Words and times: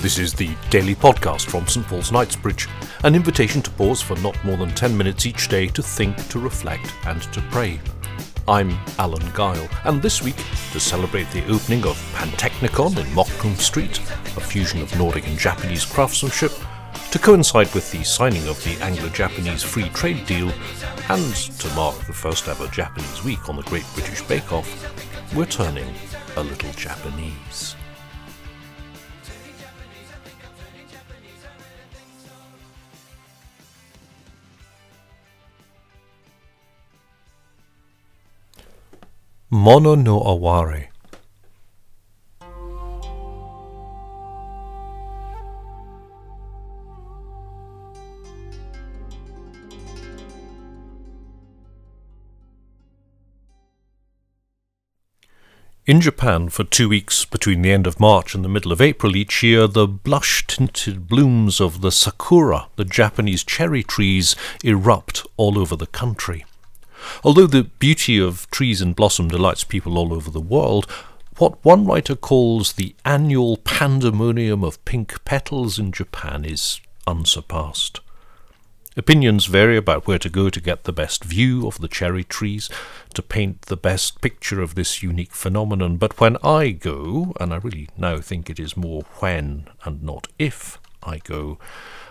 This 0.00 0.18
is 0.18 0.34
the 0.34 0.54
daily 0.68 0.94
podcast 0.94 1.46
from 1.46 1.66
St 1.66 1.86
Paul's 1.86 2.12
Knightsbridge, 2.12 2.68
an 3.02 3.14
invitation 3.14 3.62
to 3.62 3.70
pause 3.70 4.02
for 4.02 4.14
not 4.18 4.36
more 4.44 4.58
than 4.58 4.68
10 4.68 4.94
minutes 4.94 5.24
each 5.24 5.48
day 5.48 5.68
to 5.68 5.82
think, 5.82 6.28
to 6.28 6.38
reflect, 6.38 6.92
and 7.06 7.22
to 7.32 7.40
pray. 7.50 7.80
I'm 8.46 8.78
Alan 8.98 9.26
Gyle, 9.32 9.68
and 9.84 10.02
this 10.02 10.22
week, 10.22 10.36
to 10.72 10.78
celebrate 10.78 11.30
the 11.30 11.44
opening 11.46 11.86
of 11.86 11.96
Pantechnicon 12.14 12.98
in 12.98 13.06
Motcomb 13.14 13.56
Street, 13.56 13.98
a 14.36 14.40
fusion 14.40 14.82
of 14.82 14.96
Nordic 14.98 15.26
and 15.26 15.38
Japanese 15.38 15.86
craftsmanship, 15.86 16.52
to 17.10 17.18
coincide 17.18 17.72
with 17.74 17.90
the 17.90 18.04
signing 18.04 18.46
of 18.48 18.62
the 18.64 18.78
Anglo 18.84 19.08
Japanese 19.08 19.62
Free 19.62 19.88
Trade 19.88 20.26
Deal, 20.26 20.52
and 21.08 21.34
to 21.34 21.74
mark 21.74 21.98
the 22.06 22.12
first 22.12 22.48
ever 22.48 22.68
Japanese 22.68 23.24
Week 23.24 23.48
on 23.48 23.56
the 23.56 23.62
Great 23.62 23.86
British 23.94 24.20
Bake 24.22 24.52
Off, 24.52 25.34
we're 25.34 25.46
turning 25.46 25.92
a 26.36 26.42
little 26.42 26.72
Japanese. 26.72 27.74
Mono 39.48 39.94
no 39.94 40.20
Aware. 40.22 40.90
In 55.86 56.00
Japan, 56.00 56.48
for 56.48 56.64
two 56.64 56.88
weeks 56.88 57.24
between 57.24 57.62
the 57.62 57.70
end 57.70 57.86
of 57.86 58.00
March 58.00 58.34
and 58.34 58.44
the 58.44 58.48
middle 58.48 58.72
of 58.72 58.80
April 58.80 59.14
each 59.14 59.44
year, 59.44 59.68
the 59.68 59.86
blush 59.86 60.44
tinted 60.48 61.06
blooms 61.06 61.60
of 61.60 61.82
the 61.82 61.92
sakura, 61.92 62.66
the 62.74 62.84
Japanese 62.84 63.44
cherry 63.44 63.84
trees, 63.84 64.34
erupt 64.64 65.24
all 65.36 65.56
over 65.56 65.76
the 65.76 65.86
country. 65.86 66.44
Although 67.24 67.46
the 67.46 67.64
beauty 67.64 68.18
of 68.18 68.50
trees 68.50 68.80
in 68.80 68.92
blossom 68.92 69.28
delights 69.28 69.64
people 69.64 69.98
all 69.98 70.12
over 70.12 70.30
the 70.30 70.40
world, 70.40 70.86
what 71.38 71.62
one 71.64 71.84
writer 71.84 72.16
calls 72.16 72.72
the 72.72 72.94
annual 73.04 73.58
pandemonium 73.58 74.64
of 74.64 74.82
pink 74.84 75.22
petals 75.24 75.78
in 75.78 75.92
Japan 75.92 76.44
is 76.44 76.80
unsurpassed. 77.06 78.00
Opinions 78.96 79.44
vary 79.44 79.76
about 79.76 80.06
where 80.06 80.18
to 80.18 80.30
go 80.30 80.48
to 80.48 80.60
get 80.60 80.84
the 80.84 80.92
best 80.92 81.22
view 81.22 81.66
of 81.66 81.78
the 81.78 81.88
cherry 81.88 82.24
trees, 82.24 82.70
to 83.12 83.20
paint 83.20 83.62
the 83.62 83.76
best 83.76 84.22
picture 84.22 84.62
of 84.62 84.74
this 84.74 85.02
unique 85.02 85.34
phenomenon, 85.34 85.98
but 85.98 86.18
when 86.18 86.38
I 86.42 86.70
go, 86.70 87.34
and 87.38 87.52
I 87.52 87.58
really 87.58 87.90
now 87.98 88.18
think 88.20 88.48
it 88.48 88.58
is 88.58 88.74
more 88.74 89.02
when 89.18 89.68
and 89.84 90.02
not 90.02 90.28
if 90.38 90.78
I 91.06 91.18
go, 91.18 91.58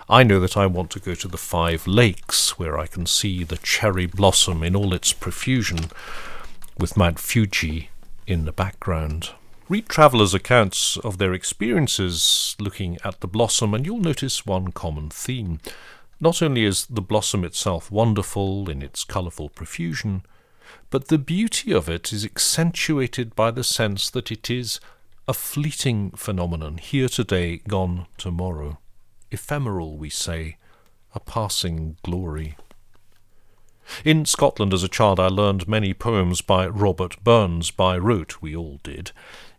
I 0.08 0.24
know 0.24 0.40
that 0.40 0.56
I 0.56 0.68
want 0.68 0.92
to 0.92 1.00
go 1.00 1.16
to 1.16 1.28
the 1.28 1.38
Five 1.38 1.88
Lakes, 1.88 2.58
where 2.60 2.78
I 2.78 2.88
can 2.88 3.06
see 3.06 3.44
the 3.44 3.58
cherry 3.58 4.06
blossom 4.06 4.64
in 4.64 4.76
all 4.76 4.94
its 4.94 5.14
profusion, 5.14 5.90
with 6.78 6.96
Mount 6.96 7.20
Fuji 7.20 7.90
in 8.28 8.46
the 8.46 8.52
background. 8.52 9.32
Read 9.68 9.90
travellers' 9.90 10.36
accounts 10.36 10.96
of 10.98 11.18
their 11.18 11.34
experiences 11.34 12.56
looking 12.60 13.00
at 13.04 13.20
the 13.20 13.28
blossom, 13.28 13.74
and 13.74 13.86
you'll 13.86 13.98
notice 13.98 14.46
one 14.46 14.72
common 14.72 15.10
theme. 15.10 15.60
Not 16.20 16.42
only 16.42 16.64
is 16.64 16.86
the 16.86 17.02
blossom 17.02 17.44
itself 17.44 17.92
wonderful 17.92 18.70
in 18.70 18.84
its 18.84 19.04
colourful 19.04 19.50
profusion, 19.50 20.22
but 20.92 21.08
the 21.08 21.18
beauty 21.18 21.74
of 21.74 21.90
it 21.90 22.14
is 22.14 22.24
accentuated 22.24 23.36
by 23.36 23.50
the 23.50 23.64
sense 23.64 24.10
that 24.12 24.32
it 24.32 24.52
is 24.52 24.80
a 25.28 25.34
fleeting 25.34 26.12
phenomenon, 26.12 26.78
here 26.78 27.10
today, 27.10 27.58
gone 27.68 28.06
tomorrow 28.18 28.78
ephemeral, 29.36 29.98
we 29.98 30.10
say, 30.10 30.58
a 31.14 31.20
passing 31.20 31.98
glory. 32.04 32.56
In 34.06 34.26
Scotland 34.26 34.74
as 34.74 34.82
a 34.82 34.88
child 34.88 35.20
I 35.20 35.28
learned 35.28 35.68
many 35.68 35.94
poems 35.94 36.42
by 36.42 36.68
Robert 36.68 37.22
Burns 37.22 37.70
by 37.70 37.98
rote, 37.98 38.42
we 38.42 38.56
all 38.56 38.80
did, 38.82 39.12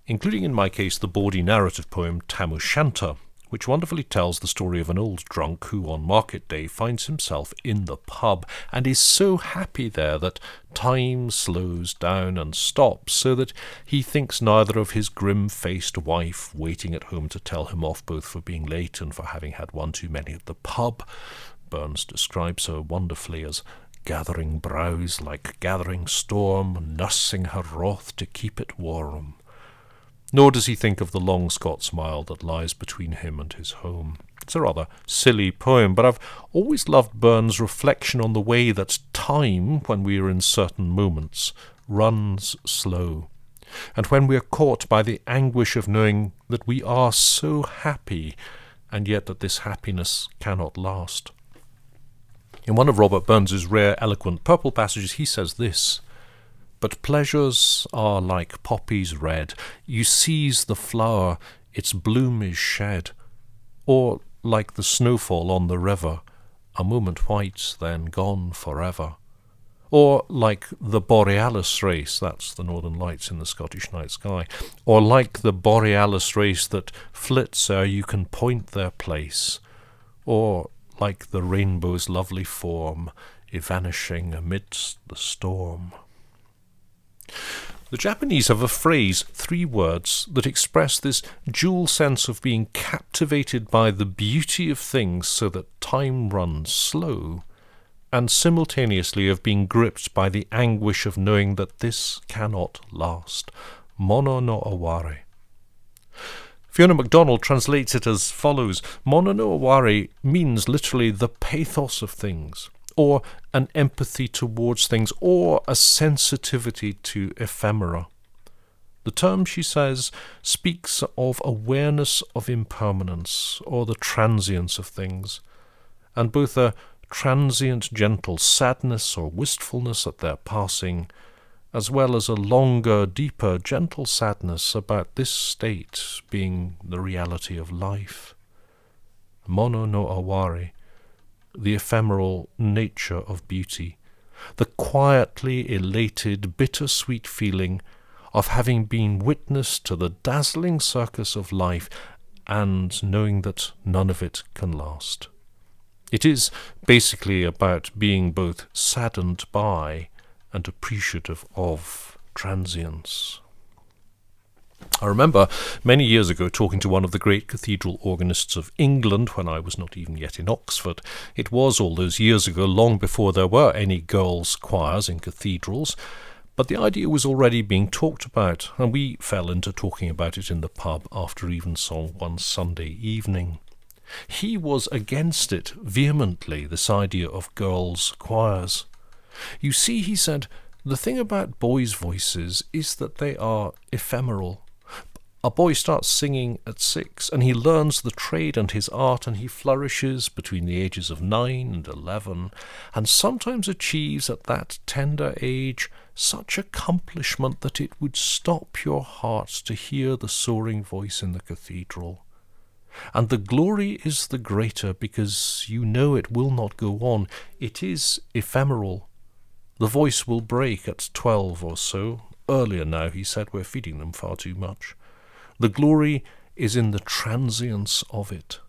including 0.07 0.45
in 0.45 0.55
my 0.55 0.71
case 0.71 0.97
the 0.97 1.07
bawdy 1.07 1.43
narrative 1.43 1.91
poem 1.91 2.23
Tam 2.23 2.55
O'Shanter, 2.55 3.17
which 3.49 3.69
wonderfully 3.69 4.03
tells 4.03 4.41
the 4.41 4.47
story 4.47 4.81
of 4.81 4.91
an 4.91 4.99
old 4.99 5.25
drunk 5.25 5.65
who 5.67 5.89
on 5.89 6.03
market 6.03 6.47
day 6.49 6.67
finds 6.67 7.07
himself 7.07 7.55
in 7.63 7.85
the 7.85 7.97
pub 7.97 8.47
and 8.73 8.87
is 8.87 8.99
so 8.99 9.37
happy 9.37 9.89
there 9.89 10.19
that 10.19 10.41
time 10.75 11.31
slows 11.31 11.95
down 11.95 12.37
and 12.37 12.55
stops 12.55 13.13
so 13.13 13.35
that 13.35 13.53
he 13.85 14.03
thinks 14.03 14.43
neither 14.43 14.79
of 14.79 14.91
his 14.91 15.09
grim 15.09 15.49
faced 15.49 15.97
wife 15.97 16.55
waiting 16.55 16.95
at 16.95 17.05
home 17.05 17.29
to 17.29 17.41
tell 17.41 17.67
him 17.67 17.85
off 17.85 18.05
both 18.05 18.25
for 18.25 18.41
being 18.41 18.67
late 18.67 19.01
and 19.01 19.15
for 19.15 19.27
having 19.27 19.53
had 19.53 19.73
one 19.73 19.93
too 19.93 20.09
many 20.09 20.33
at 20.33 20.47
the 20.47 20.55
pub. 20.55 21.07
Burns 21.71 22.05
describes 22.05 22.67
her 22.67 22.81
wonderfully 22.81 23.45
as 23.45 23.63
gathering 24.05 24.59
brows 24.59 25.21
like 25.21 25.59
gathering 25.59 26.07
storm, 26.07 26.95
nursing 26.97 27.47
her 27.47 27.63
wrath 27.63 28.15
to 28.17 28.27
keep 28.27 28.61
it 28.61 28.79
warm 28.79 29.35
nor 30.33 30.51
does 30.51 30.67
he 30.67 30.75
think 30.75 31.01
of 31.01 31.13
the 31.13 31.21
long 31.21 31.51
Scots 31.51 31.93
mile 31.93 32.23
that 32.25 32.43
lies 32.43 32.73
between 32.73 33.13
him 33.13 33.39
and 33.41 33.53
his 33.53 33.73
home. 33.73 34.19
It's 34.43 34.55
a 34.55 34.61
rather 34.61 34.87
silly 35.07 35.51
poem, 35.51 35.95
but 35.95 36.05
I've 36.05 36.21
always 36.53 36.89
loved 36.89 37.15
Burns' 37.15 37.61
reflection 37.61 38.21
on 38.21 38.33
the 38.33 38.41
way 38.41 38.71
that 38.71 38.99
time, 39.13 39.81
when 39.81 40.05
we 40.05 40.19
are 40.19 40.31
in 40.31 40.41
certain 40.41 40.89
moments, 40.89 41.53
runs 41.89 42.55
slow, 42.65 43.29
and 43.97 44.07
when 44.07 44.27
we 44.27 44.37
are 44.37 44.41
caught 44.41 44.89
by 44.89 45.03
the 45.03 45.21
anguish 45.27 45.75
of 45.75 45.89
knowing 45.89 46.33
that 46.49 46.67
we 46.67 46.83
are 46.83 47.13
so 47.13 47.63
happy, 47.63 48.37
and 48.93 49.09
yet 49.09 49.27
that 49.27 49.41
this 49.41 49.59
happiness 49.59 50.29
cannot 50.39 50.79
last. 50.79 51.33
In 52.67 52.75
one 52.75 52.89
of 52.89 52.99
Robert 52.99 53.27
Burns's 53.27 53.67
rare 53.67 54.01
eloquent 54.03 54.45
purple 54.45 54.73
passages, 54.73 55.13
he 55.13 55.25
says 55.25 55.55
this 55.55 56.01
but 56.87 57.03
pleasures 57.03 57.85
are 57.93 58.21
like 58.21 58.63
poppies 58.63 59.17
red. 59.17 59.55
You 59.87 60.05
seize 60.05 60.67
the 60.67 60.77
flower, 60.77 61.37
its 61.75 61.93
bloom 61.93 62.43
is 62.43 62.57
shed. 62.57 63.11
Or 63.87 64.21
like 64.45 64.75
the 64.75 64.85
snowfall 64.85 65.51
on 65.51 65.67
the 65.67 65.81
river, 65.81 66.21
a 66.77 66.85
moment 66.85 67.29
white, 67.29 67.75
then 67.81 68.05
gone 68.05 68.53
forever. 68.53 69.17
Or 69.91 70.27
like 70.29 70.69
the 70.81 71.01
borealis 71.01 71.83
race, 71.83 72.21
that's 72.21 72.55
the 72.55 72.63
northern 72.63 72.95
lights 72.95 73.33
in 73.33 73.41
the 73.41 73.47
Scottish 73.47 73.93
night 73.93 74.13
sky, 74.13 74.47
or 74.85 75.01
like 75.01 75.41
the 75.41 75.53
borealis 75.53 76.37
race 76.37 76.69
that 76.69 76.93
flits 77.13 77.69
ere 77.69 77.85
you 77.85 78.05
can 78.05 78.27
point 78.27 78.69
their 78.69 78.93
place, 78.93 79.59
or 80.25 80.71
like 81.01 81.33
the 81.33 81.43
rainbow's 81.43 82.09
lovely 82.09 82.45
form, 82.45 83.11
evanishing 83.53 84.35
amidst 84.35 84.99
the 85.09 85.17
storm. 85.17 85.93
The 87.91 87.97
Japanese 87.97 88.49
have 88.49 88.63
a 88.63 88.69
phrase, 88.69 89.23
three 89.33 89.65
words, 89.65 90.29
that 90.33 90.47
express 90.47 90.99
this 90.99 91.23
dual 91.49 91.87
sense 91.87 92.29
of 92.29 92.43
being 92.43 92.67
captivated 92.73 93.71
by 93.71 93.93
the 93.93 94.05
beauty 94.05 94.71
of 94.71 94.79
things 94.79 95.29
so 95.29 95.49
that 95.51 95.81
time 95.81 96.31
runs 96.31 96.73
slow, 96.73 97.45
and 98.13 98.29
simultaneously 98.29 99.29
of 99.29 99.45
being 99.45 99.67
gripped 99.67 100.13
by 100.15 100.29
the 100.29 100.49
anguish 100.51 101.07
of 101.07 101.17
knowing 101.17 101.55
that 101.55 101.79
this 101.79 102.21
cannot 102.27 102.81
last. 102.91 103.53
Mono 103.97 104.41
no 104.41 104.63
aware. 104.67 105.25
Fiona 106.69 106.95
MacDonald 106.95 107.41
translates 107.41 107.95
it 107.95 108.07
as 108.07 108.31
follows 108.31 108.83
Mono 109.05 109.33
no 109.33 109.53
aware 109.53 110.09
means 110.23 110.69
literally 110.69 111.11
the 111.11 111.29
pathos 111.29 112.03
of 112.03 112.11
things 112.11 112.69
or 112.97 113.23
an 113.53 113.69
empathy 113.75 114.27
towards 114.27 114.87
things, 114.89 115.13
or 115.21 115.63
a 115.69 115.77
sensitivity 115.77 116.95
to 116.95 117.33
ephemera. 117.37 118.09
The 119.05 119.11
term, 119.13 119.45
she 119.45 119.63
says, 119.63 120.11
speaks 120.43 121.05
of 121.17 121.41
awareness 121.45 122.23
of 122.35 122.49
impermanence, 122.49 123.61
or 123.65 123.87
the 123.87 123.95
transience 123.95 124.79
of 124.79 124.87
things, 124.87 125.41
and 126.17 126.33
both 126.33 126.57
a 126.57 126.75
transient 127.11 127.93
gentle 127.93 128.39
sadness 128.39 129.17
or 129.17 129.31
wistfulness 129.31 130.07
at 130.07 130.19
their 130.19 130.37
passing, 130.37 131.09
as 131.73 131.91
well 131.91 132.17
as 132.17 132.29
a 132.29 132.35
longer, 132.35 133.07
deeper, 133.07 133.59
gentle 133.59 134.07
sadness 134.07 134.75
about 134.75 135.15
this 135.15 135.31
state 135.31 136.03
being 136.31 136.77
the 136.83 137.01
reality 137.01 137.57
of 137.59 137.71
life. 137.71 138.35
Mono 139.47 139.85
no 139.85 140.09
aware 140.09 140.73
the 141.57 141.75
ephemeral 141.75 142.49
nature 142.59 143.19
of 143.19 143.47
beauty, 143.49 143.99
the 144.57 144.67
quietly 144.67 145.71
elated, 145.73 146.57
bitter-sweet 146.57 147.27
feeling 147.27 147.81
of 148.33 148.49
having 148.49 148.85
been 148.85 149.19
witness 149.19 149.79
to 149.79 149.97
the 149.97 150.11
dazzling 150.11 150.79
circus 150.79 151.37
of 151.37 151.53
life 151.53 151.89
and 152.47 153.03
knowing 153.03 153.43
that 153.43 153.73
none 153.85 154.11
of 154.11 154.23
it 154.23 154.43
can 154.55 154.71
last. 154.71 155.29
It 156.13 156.25
is 156.25 156.51
basically 156.87 157.43
about 157.43 157.91
being 157.99 158.33
both 158.33 158.67
saddened 158.73 159.45
by 159.53 160.09
and 160.53 160.69
appreciative 160.69 161.45
of 161.57 162.17
transience. 162.35 163.41
I 165.01 165.07
remember 165.07 165.47
many 165.85 166.05
years 166.05 166.31
ago 166.31 166.49
talking 166.49 166.81
to 166.81 166.89
one 166.89 167.05
of 167.05 167.11
the 167.11 167.19
great 167.19 167.49
cathedral 167.49 167.99
organists 168.01 168.57
of 168.57 168.73
England 168.79 169.29
when 169.31 169.47
I 169.47 169.61
was 169.61 169.77
not 169.77 169.95
even 169.95 170.17
yet 170.17 170.39
in 170.39 170.49
Oxford. 170.49 171.03
It 171.35 171.53
was 171.53 171.79
all 171.79 171.95
those 171.95 172.19
years 172.19 172.47
ago, 172.47 172.65
long 172.65 172.97
before 172.97 173.35
there 173.35 173.47
were 173.47 173.73
any 173.73 174.01
girls' 174.01 174.57
choirs 174.57 175.11
in 175.11 175.21
cathedrals, 175.21 175.97
but 176.57 176.69
the 176.69 176.79
idea 176.79 177.11
was 177.11 177.27
already 177.27 177.61
being 177.61 177.91
talked 177.91 178.25
about, 178.25 178.71
and 178.79 178.91
we 178.91 179.19
fell 179.21 179.51
into 179.51 179.71
talking 179.71 180.09
about 180.09 180.39
it 180.39 180.51
in 180.51 180.63
the 180.63 180.69
pub 180.71 181.07
after 181.13 181.47
evensong 181.51 182.15
one 182.17 182.39
Sunday 182.39 182.89
evening. 182.89 183.59
He 184.27 184.57
was 184.57 184.89
against 184.91 185.53
it 185.53 185.75
vehemently, 185.77 186.65
this 186.65 186.89
idea 186.89 187.29
of 187.29 187.55
girls' 187.55 188.15
choirs. 188.19 188.87
You 189.61 189.73
see, 189.73 190.01
he 190.01 190.17
said, 190.17 190.47
the 190.87 190.97
thing 190.97 191.19
about 191.19 191.59
boys' 191.59 191.93
voices 191.93 192.65
is 192.73 192.95
that 192.95 193.19
they 193.19 193.37
are 193.37 193.73
ephemeral. 193.93 194.63
A 195.47 195.51
boy 195.51 195.75
starts 195.75 196.09
singing 196.09 196.59
at 196.67 196.81
six, 196.81 197.29
and 197.29 197.41
he 197.41 197.55
learns 197.55 198.03
the 198.03 198.11
trade 198.11 198.57
and 198.57 198.69
his 198.69 198.89
art, 198.89 199.29
and 199.29 199.37
he 199.37 199.47
flourishes 199.47 200.29
between 200.29 200.67
the 200.67 200.83
ages 200.83 201.09
of 201.09 201.23
nine 201.23 201.73
and 201.73 201.87
eleven, 201.87 202.51
and 202.97 203.09
sometimes 203.09 203.69
achieves 203.69 204.29
at 204.29 204.43
that 204.45 204.81
tender 204.87 205.35
age 205.41 205.89
such 206.17 206.59
accomplishment 206.59 207.61
that 207.61 207.81
it 207.81 207.93
would 208.01 208.17
stop 208.17 208.85
your 208.85 209.05
heart 209.05 209.47
to 209.67 209.75
hear 209.75 210.17
the 210.17 210.29
soaring 210.29 210.83
voice 210.83 211.23
in 211.23 211.31
the 211.31 211.39
cathedral. 211.39 212.25
And 213.15 213.29
the 213.29 213.39
glory 213.39 214.01
is 214.03 214.27
the 214.27 214.39
greater 214.39 214.93
because 214.93 215.67
you 215.69 215.85
know 215.85 216.17
it 216.17 216.33
will 216.33 216.51
not 216.51 216.77
go 216.77 216.99
on. 216.99 217.29
It 217.61 217.85
is 217.85 218.21
ephemeral. 218.35 219.09
The 219.79 219.87
voice 219.87 220.27
will 220.27 220.41
break 220.41 220.89
at 220.89 221.11
twelve 221.15 221.65
or 221.65 221.77
so. 221.77 222.23
Earlier 222.49 222.85
now, 222.85 223.11
he 223.11 223.23
said, 223.23 223.53
we're 223.53 223.63
feeding 223.63 224.01
them 224.01 224.11
far 224.11 224.35
too 224.35 224.57
much. 224.57 224.97
The 225.59 225.69
glory 225.69 226.25
is 226.55 226.77
in 226.77 226.91
the 226.91 227.01
transience 227.01 228.05
of 228.11 228.33
it. 228.33 228.61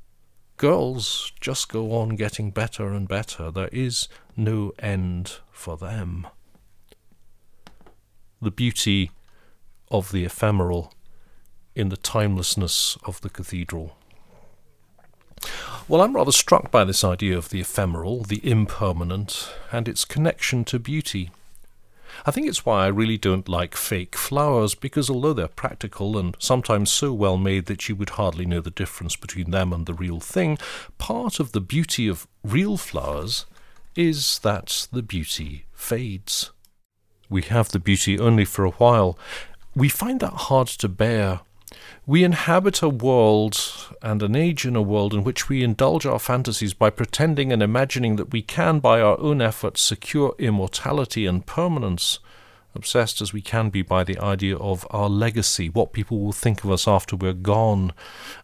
Girls 0.58 1.32
just 1.40 1.70
go 1.70 1.94
on 1.94 2.10
getting 2.10 2.52
better 2.52 2.94
and 2.94 3.08
better. 3.08 3.52
There 3.52 3.70
is 3.72 4.08
no 4.36 4.74
end 4.80 5.40
for 5.52 5.78
them 5.78 6.28
the 8.42 8.52
beauty 8.52 9.12
of 9.90 10.12
the 10.12 10.26
ephemeral 10.26 10.94
in 11.76 11.90
the 11.90 11.98
timelessness 11.98 12.98
of 13.06 13.22
the 13.22 13.30
cathedral. 13.30 13.98
Well, 15.88 16.02
I'm 16.02 16.16
rather 16.16 16.32
struck 16.32 16.70
by 16.70 16.84
this 16.84 17.04
idea 17.04 17.38
of 17.38 17.50
the 17.50 17.62
ephemeral, 17.62 18.24
the 18.24 18.46
impermanent, 18.48 19.54
and 19.72 19.88
its 19.88 20.04
connection 20.04 20.66
to 20.66 20.80
beauty. 20.80 21.32
I 22.26 22.32
think 22.32 22.48
it's 22.48 22.66
why 22.66 22.86
I 22.86 22.88
really 22.88 23.18
don't 23.18 23.48
like 23.48 23.76
fake 23.76 24.16
flowers, 24.16 24.76
because 24.76 25.10
although 25.10 25.34
they're 25.34 25.48
practical 25.48 26.18
and 26.18 26.36
sometimes 26.40 26.92
so 26.92 27.14
well 27.14 27.38
made 27.38 27.66
that 27.68 27.88
you 27.88 27.96
would 27.96 28.12
hardly 28.12 28.46
know 28.46 28.62
the 28.62 28.72
difference 28.72 29.16
between 29.16 29.52
them 29.52 29.72
and 29.72 29.86
the 29.86 29.94
real 29.94 30.20
thing, 30.20 30.58
part 30.98 31.40
of 31.40 31.52
the 31.52 31.62
beauty 31.62 32.08
of 32.08 32.28
real 32.44 32.78
flowers 32.78 33.46
is 33.96 34.40
that 34.40 34.88
the 34.92 35.02
beauty 35.02 35.66
fades 35.74 36.52
we 37.30 37.42
have 37.44 37.70
the 37.70 37.80
beauty 37.80 38.20
only 38.20 38.46
for 38.46 38.66
a 38.66 38.72
while, 38.72 39.18
we 39.76 39.90
find 39.90 40.20
that 40.20 40.34
hard 40.34 40.68
to 40.68 40.88
bear. 40.88 41.42
We 42.06 42.24
inhabit 42.24 42.82
a 42.82 42.90
world 42.90 43.60
and 44.02 44.24
an 44.24 44.36
age 44.36 44.66
in 44.66 44.76
a 44.76 44.82
world 44.82 45.14
in 45.14 45.24
which 45.24 45.50
we 45.50 45.64
indulge 45.64 46.06
our 46.06 46.20
fantasies 46.20 46.74
by 46.74 46.90
pretending 46.90 47.52
and 47.52 47.62
imagining 47.62 48.16
that 48.16 48.32
we 48.32 48.42
can, 48.42 48.80
by 48.80 49.02
our 49.02 49.20
own 49.20 49.42
efforts, 49.42 49.82
secure 49.82 50.34
immortality 50.40 51.26
and 51.26 51.46
permanence 51.46 52.20
obsessed 52.78 53.22
as 53.22 53.34
we 53.34 53.42
can 53.42 53.70
be 53.70 53.82
by 53.82 54.04
the 54.04 54.18
idea 54.20 54.56
of 54.58 54.88
our 54.92 55.10
legacy, 55.10 55.68
what 55.68 55.92
people 55.92 56.20
will 56.20 56.32
think 56.32 56.64
of 56.64 56.72
us 56.72 56.88
after 56.88 57.16
we're 57.16 57.34
gone, 57.34 57.92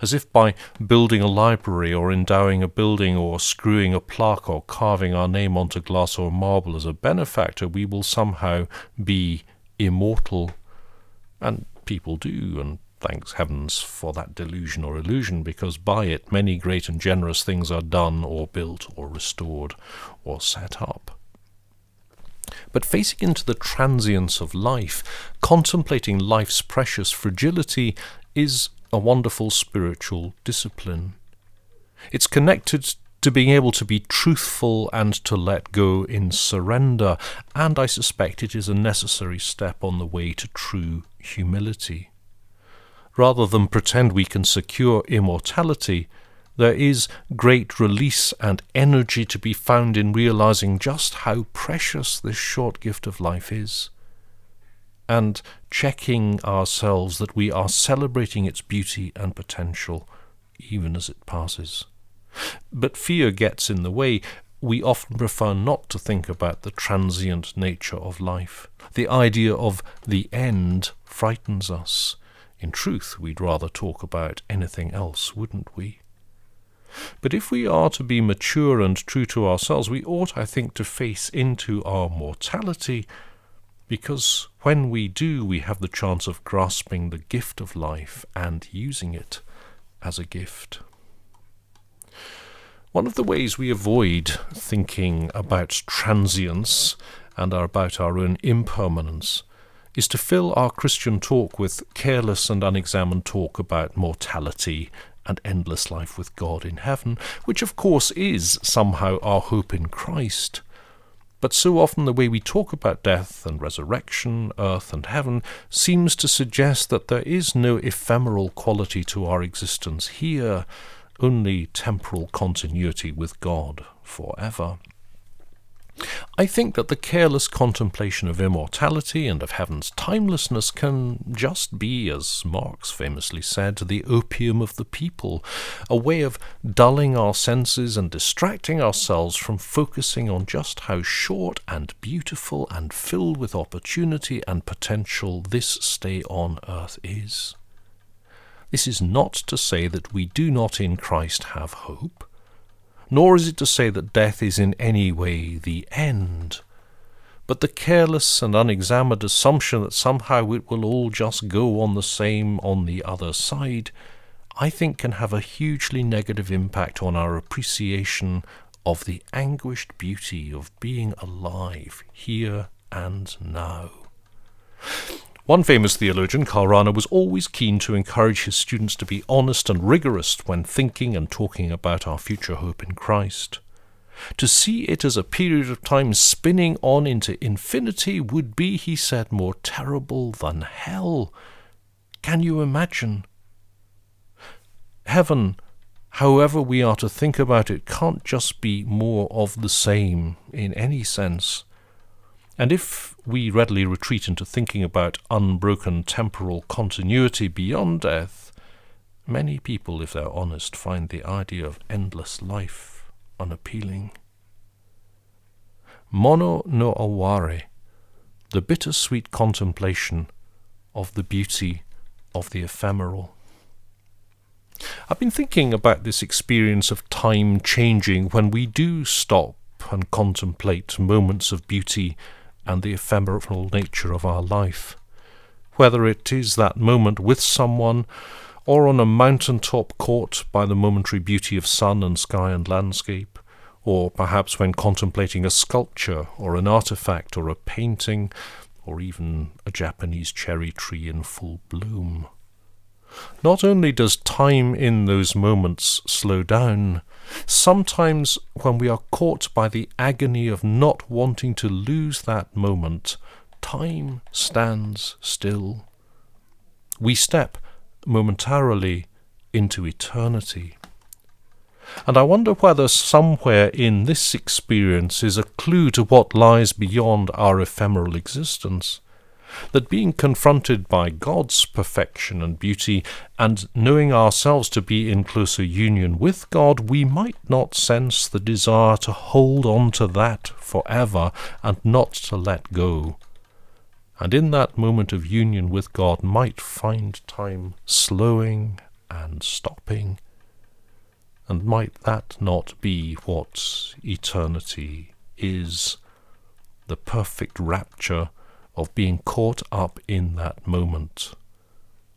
as 0.01 0.13
if 0.13 0.29
by 0.33 0.53
building 0.85 1.21
a 1.21 1.27
library 1.27 1.93
or 1.93 2.11
endowing 2.11 2.61
a 2.61 2.67
building 2.67 3.15
or 3.15 3.39
screwing 3.39 3.93
a 3.93 4.01
plaque 4.01 4.49
or 4.49 4.63
carving 4.63 5.13
our 5.13 5.27
name 5.27 5.55
onto 5.55 5.79
glass 5.79 6.17
or 6.17 6.31
marble 6.31 6.75
as 6.75 6.85
a 6.85 6.93
benefactor, 6.93 7.67
we 7.67 7.85
will 7.85 8.03
somehow 8.03 8.67
be 9.01 9.43
immortal. 9.79 10.51
And 11.39 11.65
people 11.85 12.17
do, 12.17 12.59
and 12.59 12.79
thanks 13.03 13.33
heavens 13.33 13.79
for 13.79 14.13
that 14.13 14.33
delusion 14.33 14.83
or 14.83 14.97
illusion, 14.97 15.43
because 15.43 15.77
by 15.77 16.05
it 16.05 16.31
many 16.31 16.57
great 16.57 16.89
and 16.89 16.99
generous 16.99 17.43
things 17.43 17.69
are 17.69 17.81
done 17.81 18.23
or 18.23 18.47
built 18.47 18.87
or 18.95 19.07
restored 19.07 19.75
or 20.23 20.41
set 20.41 20.81
up. 20.81 21.19
But 22.71 22.85
facing 22.85 23.19
into 23.21 23.45
the 23.45 23.53
transience 23.53 24.41
of 24.41 24.53
life, 24.53 25.03
contemplating 25.41 26.17
life's 26.17 26.61
precious 26.61 27.11
fragility, 27.11 27.95
is 28.35 28.69
a 28.91 28.97
wonderful 28.97 29.49
spiritual 29.49 30.33
discipline. 30.43 31.13
It's 32.11 32.27
connected 32.27 32.95
to 33.21 33.31
being 33.31 33.49
able 33.49 33.71
to 33.71 33.85
be 33.85 34.01
truthful 34.01 34.89
and 34.91 35.13
to 35.23 35.35
let 35.35 35.71
go 35.71 36.03
in 36.03 36.31
surrender, 36.31 37.17
and 37.55 37.79
I 37.79 37.85
suspect 37.85 38.43
it 38.43 38.53
is 38.55 38.67
a 38.67 38.73
necessary 38.73 39.39
step 39.39 39.83
on 39.83 39.97
the 39.97 40.05
way 40.05 40.33
to 40.33 40.47
true 40.49 41.03
humility. 41.19 42.09
Rather 43.15 43.45
than 43.45 43.67
pretend 43.67 44.11
we 44.11 44.25
can 44.25 44.43
secure 44.43 45.03
immortality, 45.07 46.07
there 46.57 46.73
is 46.73 47.07
great 47.35 47.79
release 47.79 48.33
and 48.39 48.61
energy 48.75 49.25
to 49.25 49.39
be 49.39 49.53
found 49.53 49.97
in 49.97 50.13
realizing 50.13 50.79
just 50.79 51.13
how 51.15 51.45
precious 51.53 52.19
this 52.19 52.37
short 52.37 52.79
gift 52.79 53.07
of 53.07 53.19
life 53.19 53.51
is, 53.51 53.89
and 55.07 55.41
checking 55.69 56.39
ourselves 56.43 57.17
that 57.17 57.35
we 57.35 57.51
are 57.51 57.69
celebrating 57.69 58.45
its 58.45 58.61
beauty 58.61 59.11
and 59.15 59.35
potential 59.35 60.07
even 60.59 60.95
as 60.95 61.09
it 61.09 61.25
passes. 61.25 61.85
But 62.71 62.97
fear 62.97 63.31
gets 63.31 63.69
in 63.69 63.83
the 63.83 63.91
way. 63.91 64.21
We 64.61 64.81
often 64.81 65.17
prefer 65.17 65.53
not 65.53 65.89
to 65.89 65.99
think 65.99 66.29
about 66.29 66.61
the 66.61 66.71
transient 66.71 67.55
nature 67.57 67.97
of 67.97 68.21
life. 68.21 68.67
The 68.93 69.07
idea 69.07 69.53
of 69.53 69.83
the 70.07 70.29
end 70.31 70.91
frightens 71.03 71.69
us. 71.69 72.15
In 72.63 72.71
truth, 72.71 73.19
we'd 73.19 73.41
rather 73.41 73.67
talk 73.67 74.03
about 74.03 74.41
anything 74.49 74.93
else, 74.93 75.35
wouldn't 75.35 75.75
we? 75.75 75.99
But 77.19 77.33
if 77.33 77.51
we 77.51 77.67
are 77.67 77.89
to 77.89 78.03
be 78.03 78.21
mature 78.21 78.79
and 78.79 78.95
true 78.95 79.25
to 79.25 79.45
ourselves, 79.45 79.89
we 79.89 80.01
ought, 80.05 80.37
I 80.37 80.45
think, 80.45 80.73
to 80.75 80.85
face 80.85 81.27
into 81.27 81.83
our 81.83 82.07
mortality, 82.07 83.05
because 83.89 84.47
when 84.61 84.89
we 84.89 85.09
do, 85.09 85.43
we 85.43 85.59
have 85.59 85.81
the 85.81 85.89
chance 85.89 86.25
of 86.25 86.41
grasping 86.45 87.09
the 87.09 87.17
gift 87.17 87.59
of 87.59 87.75
life 87.75 88.23
and 88.33 88.65
using 88.71 89.13
it 89.13 89.41
as 90.01 90.17
a 90.17 90.23
gift. 90.25 90.79
One 92.93 93.05
of 93.05 93.15
the 93.15 93.23
ways 93.23 93.57
we 93.57 93.71
avoid 93.71 94.29
thinking 94.53 95.29
about 95.35 95.81
transience 95.85 96.95
and 97.35 97.51
about 97.51 97.99
our 97.99 98.17
own 98.17 98.37
impermanence 98.41 99.43
is 99.95 100.07
to 100.09 100.17
fill 100.17 100.53
our 100.55 100.71
Christian 100.71 101.19
talk 101.19 101.59
with 101.59 101.83
careless 101.93 102.49
and 102.49 102.63
unexamined 102.63 103.25
talk 103.25 103.59
about 103.59 103.97
mortality 103.97 104.89
and 105.25 105.39
endless 105.45 105.89
life 105.91 106.17
with 106.17 106.35
God 106.35 106.65
in 106.65 106.77
heaven, 106.77 107.17
which 107.45 107.61
of 107.61 107.75
course 107.75 108.11
is 108.11 108.59
somehow 108.61 109.19
our 109.21 109.41
hope 109.41 109.73
in 109.73 109.87
Christ. 109.87 110.61
But 111.41 111.53
so 111.53 111.77
often 111.79 112.05
the 112.05 112.13
way 112.13 112.29
we 112.29 112.39
talk 112.39 112.71
about 112.71 113.03
death 113.03 113.45
and 113.45 113.61
resurrection, 113.61 114.53
earth 114.57 114.93
and 114.93 115.05
heaven, 115.05 115.43
seems 115.69 116.15
to 116.17 116.27
suggest 116.27 116.89
that 116.89 117.09
there 117.09 117.23
is 117.23 117.53
no 117.53 117.77
ephemeral 117.77 118.49
quality 118.49 119.03
to 119.05 119.25
our 119.25 119.43
existence 119.43 120.07
here, 120.07 120.65
only 121.19 121.65
temporal 121.67 122.27
continuity 122.27 123.11
with 123.11 123.39
God 123.41 123.85
forever. 124.03 124.77
I 126.37 126.47
think 126.47 126.73
that 126.75 126.87
the 126.87 126.95
careless 126.95 127.47
contemplation 127.47 128.27
of 128.27 128.41
immortality 128.41 129.27
and 129.27 129.43
of 129.43 129.51
heaven's 129.51 129.91
timelessness 129.91 130.71
can 130.71 131.23
just 131.31 131.77
be, 131.77 132.09
as 132.09 132.43
Marx 132.43 132.89
famously 132.89 133.41
said, 133.41 133.77
the 133.77 134.03
opium 134.05 134.61
of 134.61 134.75
the 134.75 134.85
people, 134.85 135.43
a 135.89 135.95
way 135.95 136.21
of 136.21 136.39
dulling 136.67 137.15
our 137.15 137.35
senses 137.35 137.95
and 137.95 138.09
distracting 138.09 138.81
ourselves 138.81 139.35
from 139.35 139.59
focusing 139.59 140.29
on 140.29 140.47
just 140.47 140.81
how 140.81 141.03
short 141.03 141.59
and 141.67 141.93
beautiful 142.01 142.67
and 142.71 142.91
filled 142.91 143.37
with 143.37 143.53
opportunity 143.53 144.41
and 144.47 144.65
potential 144.65 145.41
this 145.41 145.67
stay 145.81 146.23
on 146.23 146.57
earth 146.67 146.97
is. 147.03 147.55
This 148.71 148.87
is 148.87 148.99
not 148.99 149.33
to 149.33 149.55
say 149.55 149.87
that 149.87 150.13
we 150.13 150.25
do 150.25 150.49
not 150.49 150.81
in 150.81 150.97
Christ 150.97 151.43
have 151.43 151.73
hope 151.73 152.27
nor 153.13 153.35
is 153.35 153.47
it 153.47 153.57
to 153.57 153.65
say 153.65 153.91
that 153.91 154.11
death 154.11 154.41
is 154.41 154.57
in 154.57 154.73
any 154.79 155.11
way 155.11 155.57
the 155.57 155.87
end. 155.91 156.61
But 157.45 157.59
the 157.59 157.67
careless 157.67 158.41
and 158.41 158.55
unexamined 158.55 159.23
assumption 159.23 159.83
that 159.83 159.93
somehow 159.93 160.51
it 160.53 160.67
will 160.67 160.83
all 160.83 161.11
just 161.11 161.47
go 161.47 161.79
on 161.79 161.93
the 161.93 162.01
same 162.01 162.59
on 162.61 162.85
the 162.85 163.03
other 163.03 163.31
side, 163.31 163.91
I 164.59 164.71
think 164.71 164.97
can 164.97 165.11
have 165.13 165.31
a 165.31 165.41
hugely 165.41 166.01
negative 166.01 166.51
impact 166.51 167.03
on 167.03 167.15
our 167.15 167.37
appreciation 167.37 168.43
of 168.83 169.05
the 169.05 169.21
anguished 169.31 169.95
beauty 169.99 170.51
of 170.51 170.71
being 170.79 171.13
alive 171.19 172.03
here 172.11 172.69
and 172.91 173.35
now. 173.39 173.91
One 175.45 175.63
famous 175.63 175.97
theologian, 175.97 176.45
Karl 176.45 176.67
Rahner, 176.67 176.93
was 176.93 177.05
always 177.07 177.49
keen 177.49 177.77
to 177.79 177.95
encourage 177.95 178.45
his 178.45 178.55
students 178.55 178.95
to 178.95 179.05
be 179.05 179.25
honest 179.27 179.69
and 179.69 179.83
rigorous 179.83 180.37
when 180.45 180.63
thinking 180.63 181.17
and 181.17 181.29
talking 181.29 181.69
about 181.69 182.07
our 182.07 182.17
future 182.17 182.55
hope 182.55 182.81
in 182.81 182.95
Christ. 182.95 183.59
To 184.37 184.47
see 184.47 184.83
it 184.83 185.03
as 185.03 185.17
a 185.17 185.23
period 185.23 185.69
of 185.69 185.81
time 185.81 186.13
spinning 186.13 186.77
on 186.81 187.05
into 187.05 187.43
infinity 187.43 188.21
would 188.21 188.55
be, 188.55 188.77
he 188.77 188.95
said, 188.95 189.33
more 189.33 189.55
terrible 189.63 190.31
than 190.31 190.61
hell. 190.61 191.33
Can 192.21 192.41
you 192.41 192.61
imagine? 192.61 193.25
Heaven, 195.05 195.57
however 196.11 196.61
we 196.61 196.81
are 196.81 196.95
to 196.95 197.09
think 197.09 197.37
about 197.37 197.69
it, 197.69 197.85
can't 197.85 198.23
just 198.23 198.61
be 198.61 198.85
more 198.85 199.27
of 199.29 199.61
the 199.61 199.67
same 199.67 200.37
in 200.53 200.73
any 200.75 201.03
sense. 201.03 201.65
And 202.57 202.71
if 202.71 203.15
we 203.25 203.49
readily 203.49 203.85
retreat 203.85 204.27
into 204.27 204.45
thinking 204.45 204.83
about 204.83 205.17
unbroken 205.31 206.03
temporal 206.03 206.63
continuity 206.67 207.47
beyond 207.47 208.01
death, 208.01 208.51
many 209.25 209.57
people, 209.57 210.01
if 210.01 210.13
they're 210.13 210.29
honest, 210.29 210.75
find 210.75 211.09
the 211.09 211.23
idea 211.23 211.65
of 211.65 211.79
endless 211.89 212.41
life 212.41 213.11
unappealing. 213.39 214.11
Mono 216.11 216.61
no 216.67 216.93
aware, 216.95 217.63
the 218.51 218.61
bittersweet 218.61 219.31
contemplation 219.31 220.27
of 220.93 221.11
the 221.15 221.23
beauty 221.23 221.81
of 222.35 222.51
the 222.51 222.61
ephemeral. 222.61 223.35
I've 225.09 225.19
been 225.19 225.31
thinking 225.31 225.73
about 225.73 226.03
this 226.03 226.21
experience 226.21 226.91
of 226.91 227.09
time 227.09 227.61
changing 227.61 228.29
when 228.29 228.51
we 228.51 228.67
do 228.67 229.05
stop 229.05 229.55
and 229.91 230.09
contemplate 230.11 230.99
moments 230.99 231.51
of 231.51 231.67
beauty 231.67 232.15
and 232.65 232.81
the 232.81 232.93
ephemeral 232.93 233.69
nature 233.71 234.13
of 234.13 234.25
our 234.25 234.41
life. 234.41 234.95
Whether 235.75 236.05
it 236.05 236.31
is 236.31 236.55
that 236.55 236.77
moment 236.77 237.19
with 237.19 237.39
someone, 237.39 238.05
or 238.65 238.87
on 238.87 238.99
a 238.99 239.05
mountain 239.05 239.59
top 239.59 239.93
caught 239.97 240.45
by 240.51 240.65
the 240.65 240.75
momentary 240.75 241.19
beauty 241.19 241.57
of 241.57 241.65
sun 241.65 242.03
and 242.03 242.17
sky 242.17 242.51
and 242.51 242.67
landscape, 242.67 243.39
or 243.83 244.09
perhaps 244.09 244.59
when 244.59 244.73
contemplating 244.73 245.45
a 245.45 245.49
sculpture 245.49 246.27
or 246.37 246.55
an 246.55 246.67
artifact 246.67 247.35
or 247.35 247.49
a 247.49 247.55
painting, 247.55 248.31
or 248.85 249.01
even 249.01 249.51
a 249.65 249.71
Japanese 249.71 250.31
cherry 250.31 250.71
tree 250.71 251.07
in 251.07 251.23
full 251.23 251.59
bloom. 251.69 252.27
Not 253.43 253.63
only 253.63 253.91
does 253.91 254.15
time 254.15 254.73
in 254.75 255.05
those 255.05 255.35
moments 255.35 256.01
slow 256.07 256.43
down, 256.43 257.01
sometimes 257.45 258.37
when 258.53 258.77
we 258.77 258.89
are 258.89 259.01
caught 259.11 259.53
by 259.53 259.67
the 259.67 259.89
agony 259.99 260.47
of 260.47 260.63
not 260.63 261.09
wanting 261.09 261.53
to 261.55 261.69
lose 261.69 262.21
that 262.23 262.55
moment, 262.55 263.17
time 263.61 264.21
stands 264.31 265.15
still. 265.21 265.85
We 266.99 267.15
step 267.15 267.57
momentarily 268.05 269.07
into 269.51 269.85
eternity. 269.85 270.77
And 272.07 272.17
I 272.17 272.23
wonder 272.23 272.53
whether 272.53 272.87
somewhere 272.87 273.67
in 273.67 274.05
this 274.05 274.33
experience 274.33 275.23
is 275.23 275.37
a 275.37 275.43
clue 275.43 275.91
to 275.91 276.03
what 276.03 276.33
lies 276.33 276.73
beyond 276.73 277.29
our 277.33 277.59
ephemeral 277.59 278.15
existence 278.15 279.01
that 279.71 279.89
being 279.89 280.13
confronted 280.13 280.87
by 280.87 281.09
God's 281.09 281.65
perfection 281.65 282.41
and 282.41 282.59
beauty, 282.59 283.03
and 283.37 283.67
knowing 283.75 284.13
ourselves 284.13 284.69
to 284.69 284.81
be 284.81 285.11
in 285.11 285.23
closer 285.23 285.63
union 285.63 286.19
with 286.19 286.49
God, 286.49 286.89
we 286.89 287.05
might 287.05 287.37
not 287.47 287.75
sense 287.75 288.27
the 288.27 288.39
desire 288.39 288.97
to 288.97 289.11
hold 289.11 289.65
on 289.65 289.91
to 289.91 290.07
that 290.07 290.49
forever 290.57 291.31
and 291.61 291.77
not 291.83 292.13
to 292.13 292.35
let 292.35 292.71
go. 292.71 293.17
And 294.19 294.33
in 294.33 294.51
that 294.51 294.77
moment 294.77 295.11
of 295.11 295.25
union 295.25 295.69
with 295.69 295.91
God, 295.91 296.23
might 296.23 296.61
find 296.61 297.19
time 297.27 297.73
slowing 297.85 298.79
and 299.09 299.43
stopping. 299.43 300.19
And 301.47 301.65
might 301.65 301.93
that 302.03 302.37
not 302.39 302.73
be 302.79 303.15
what 303.25 303.95
eternity 304.03 305.13
is? 305.37 305.97
The 306.87 306.95
perfect 306.95 307.59
rapture 307.59 308.29
of 308.75 308.93
being 308.95 309.19
caught 309.19 309.61
up 309.71 309.99
in 310.07 310.35
that 310.35 310.65
moment, 310.65 311.33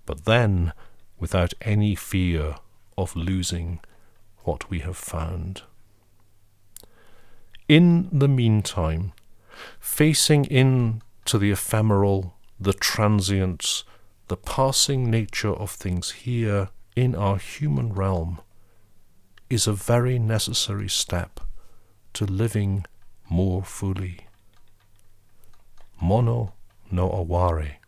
but 0.07 0.25
then 0.25 0.73
without 1.19 1.55
any 1.63 1.95
fear 1.95 2.57
of 2.97 3.17
losing 3.17 3.81
what 4.45 4.71
we 4.71 4.81
have 4.81 4.97
found. 4.97 5.63
In 7.69 8.09
the 8.13 8.29
meantime, 8.29 9.13
facing 9.81 10.45
in 10.45 11.03
to 11.25 11.39
the 11.39 11.51
ephemeral, 11.51 12.35
the 12.59 12.73
transient, 12.73 13.83
the 14.29 14.37
passing 14.37 15.11
nature 15.11 15.53
of 15.53 15.71
things 15.71 16.13
here 16.13 16.69
in 16.95 17.15
our 17.15 17.39
human 17.39 17.93
realm 17.93 18.41
is 19.51 19.67
a 19.67 19.73
very 19.73 20.19
necessary 20.19 20.89
step 20.89 21.41
to 22.15 22.25
living 22.25 22.85
more 23.29 23.63
fully 23.63 24.26
mono 26.01 26.53
no 26.91 27.11
aware. 27.11 27.81